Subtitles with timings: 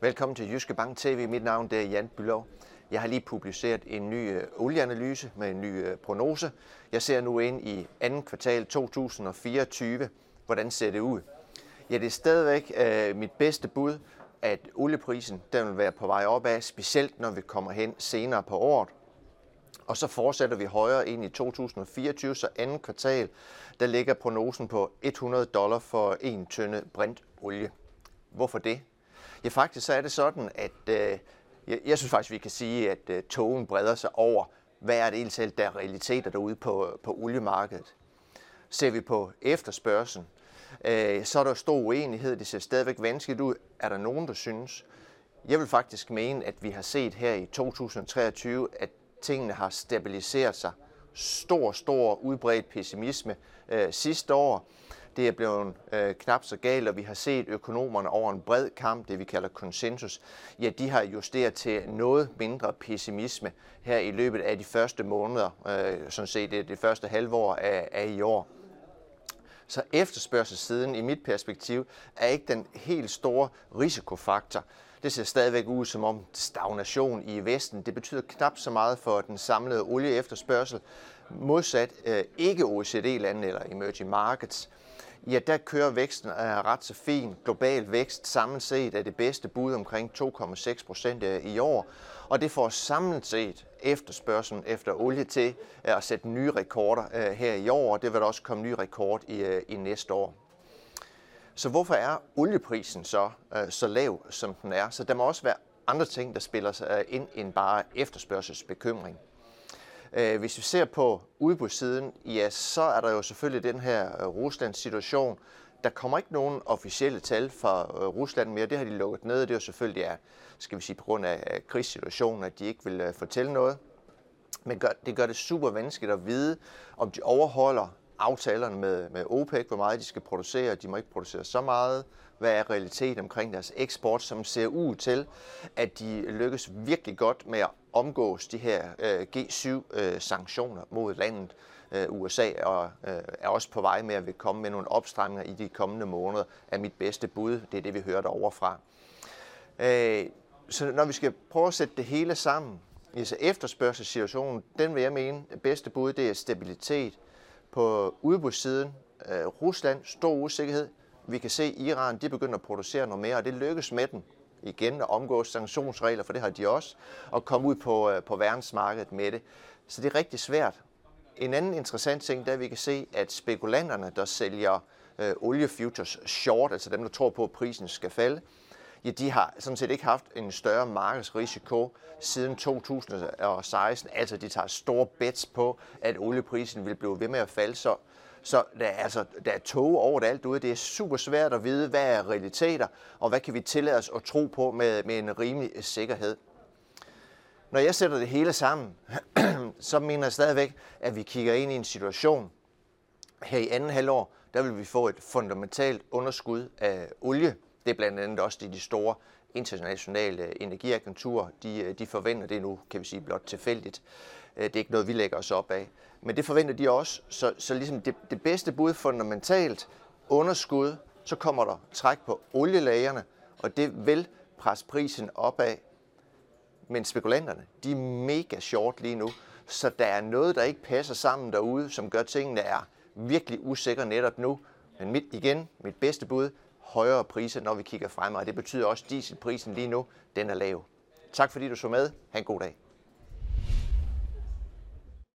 [0.00, 1.28] Velkommen til Jyske Bank TV.
[1.28, 2.46] Mit navn det er Jan Bylov.
[2.90, 6.50] Jeg har lige publiceret en ny øh, olieanalyse med en ny øh, prognose.
[6.92, 10.08] Jeg ser nu ind i anden kvartal 2024.
[10.46, 11.20] Hvordan ser det ud?
[11.90, 13.98] Ja, det er stadigvæk øh, mit bedste bud,
[14.42, 18.58] at olieprisen den vil være på vej opad, specielt når vi kommer hen senere på
[18.58, 18.88] året.
[19.86, 23.28] Og så fortsætter vi højere ind i 2024, så anden kvartal,
[23.80, 27.70] der ligger prognosen på 100 dollar for en tønde brint olie.
[28.30, 28.80] Hvorfor det?
[29.44, 31.18] Ja, faktisk så er det sådan, at øh,
[31.66, 34.44] jeg, jeg synes faktisk, vi kan sige, at øh, togen breder sig over,
[34.80, 37.94] hvad er det egentlig, der er realiteter derude på, på oliemarkedet.
[38.70, 40.26] Ser vi på efterspørgselen,
[40.84, 42.36] øh, så er der stor uenighed.
[42.36, 43.54] Det ser stadigvæk vanskeligt ud.
[43.78, 44.86] Er der nogen, der synes?
[45.48, 48.90] Jeg vil faktisk mene, at vi har set her i 2023, at
[49.22, 50.72] tingene har stabiliseret sig.
[51.14, 53.36] Stor, stor udbredt pessimisme
[53.68, 54.68] øh, sidste år.
[55.18, 58.70] Det er blevet øh, knap så galt, og vi har set økonomerne over en bred
[58.70, 60.20] kamp, det vi kalder konsensus,
[60.60, 63.52] ja, de har justeret til noget mindre pessimisme
[63.82, 67.88] her i løbet af de første måneder, øh, sådan set det, det første halvår af,
[67.92, 68.48] af i år.
[69.66, 74.64] Så efterspørgselssiden i mit perspektiv er ikke den helt store risikofaktor.
[75.02, 77.82] Det ser stadigvæk ud som om stagnation i Vesten.
[77.82, 80.80] Det betyder knap så meget for den samlede olieefterspørgsel.
[81.30, 84.70] Modsat øh, ikke OECD-lande eller emerging markets,
[85.26, 87.36] ja, der kører væksten er ret så fin.
[87.44, 91.86] Global vækst samlet set er det bedste bud omkring 2,6 procent øh, i år.
[92.28, 95.48] Og det får samlet set efterspørgselen efter olie til
[95.84, 98.74] øh, at sætte nye rekorder her i år, og det vil der også komme nye
[98.74, 100.34] rekord i, i næste år.
[101.54, 103.30] Så hvorfor er olieprisen så,
[103.68, 104.90] så lav, som den er?
[104.90, 109.18] Så der må også være andre ting, der spiller sig ind end bare efterspørgselsbekymring.
[110.12, 114.26] Øh, hvis vi ser på udbudssiden, ja, så er der jo selvfølgelig den her øh,
[114.26, 115.38] Ruslands-situation.
[115.84, 118.66] Der kommer ikke nogen officielle tal fra øh, Rusland mere.
[118.66, 119.40] Det har de lukket ned.
[119.40, 120.16] Det er jo selvfølgelig, ja,
[120.58, 123.78] skal vi sige, på grund af krigssituationen, at de ikke vil øh, fortælle noget.
[124.64, 126.56] Men gør, det gør det super vanskeligt at vide,
[126.96, 127.88] om de overholder
[128.18, 130.74] aftalerne med, med OPEC, hvor meget de skal producere.
[130.74, 132.04] De må ikke producere så meget.
[132.38, 135.26] Hvad er realiteten omkring deres eksport, som ser ud til,
[135.76, 141.54] at de lykkes virkelig godt med at omgås de her øh, G7-sanktioner øh, mod landet.
[141.92, 145.52] Øh, USA og, øh, er også på vej med at vil komme med nogle opstramninger
[145.52, 147.60] i de kommende måneder, er mit bedste bud.
[147.72, 148.78] Det er det, vi hører derovre fra.
[149.78, 150.26] Øh,
[150.68, 152.80] så når vi skal prøve at sætte det hele sammen,
[153.24, 157.18] så efterspørgselssituationen, den vil jeg mene, det bedste bud, det er stabilitet
[157.72, 158.94] på udbudssiden.
[159.28, 160.88] Øh, Rusland, stor usikkerhed.
[161.26, 164.06] Vi kan se, at Iran de begynder at producere noget mere, og det lykkes med
[164.06, 164.24] den
[164.62, 166.96] igen at omgå sanktionsregler, for det har de også,
[167.30, 169.42] og komme ud på, øh, på verdensmarkedet med det.
[169.88, 170.80] Så det er rigtig svært.
[171.36, 174.78] En anden interessant ting, der vi kan se, at spekulanterne, der sælger
[175.18, 178.40] øh, oliefutures short, altså dem, der tror på, at prisen skal falde,
[179.04, 184.10] ja, de har sådan set ikke haft en større markedsrisiko siden 2016.
[184.12, 187.74] Altså, de tager store bets på, at olieprisen vil blive ved med at falde.
[187.74, 187.96] Så,
[188.42, 190.60] så der, er, altså, der er tog over det alt ude.
[190.60, 192.86] Det er super svært at vide, hvad er realiteter,
[193.18, 196.36] og hvad kan vi tillade os at tro på med, med en rimelig sikkerhed.
[197.70, 198.94] Når jeg sætter det hele sammen,
[199.80, 202.50] så mener jeg stadigvæk, at vi kigger ind i en situation
[203.42, 207.56] her i anden halvår, der vil vi få et fundamentalt underskud af olie
[207.88, 209.14] det er blandt andet også de, de store
[209.54, 214.02] internationale øh, energiagenturer, de, øh, de forventer det nu, kan vi sige, blot tilfældigt.
[214.56, 215.88] Øh, det er ikke noget, vi lægger os op af.
[216.22, 217.22] Men det forventer de også.
[217.28, 219.88] Så, så ligesom det, det bedste bud fundamentalt
[220.28, 223.24] underskud, så kommer der træk på olielagerne,
[223.58, 224.28] og det vil
[224.58, 225.76] presse prisen opad.
[226.88, 229.30] Men spekulanterne, de er mega short lige nu,
[229.66, 234.06] så der er noget, der ikke passer sammen derude, som gør tingene er virkelig usikre
[234.06, 234.60] netop nu.
[234.98, 236.50] Men mit, igen, mit bedste bud,
[236.88, 238.46] højere priser, når vi kigger fremad.
[238.46, 240.06] Det betyder også, at dieselprisen lige nu,
[240.36, 240.84] den er lav.
[241.32, 242.10] Tak fordi du så med.
[242.30, 242.76] Ha' en god dag.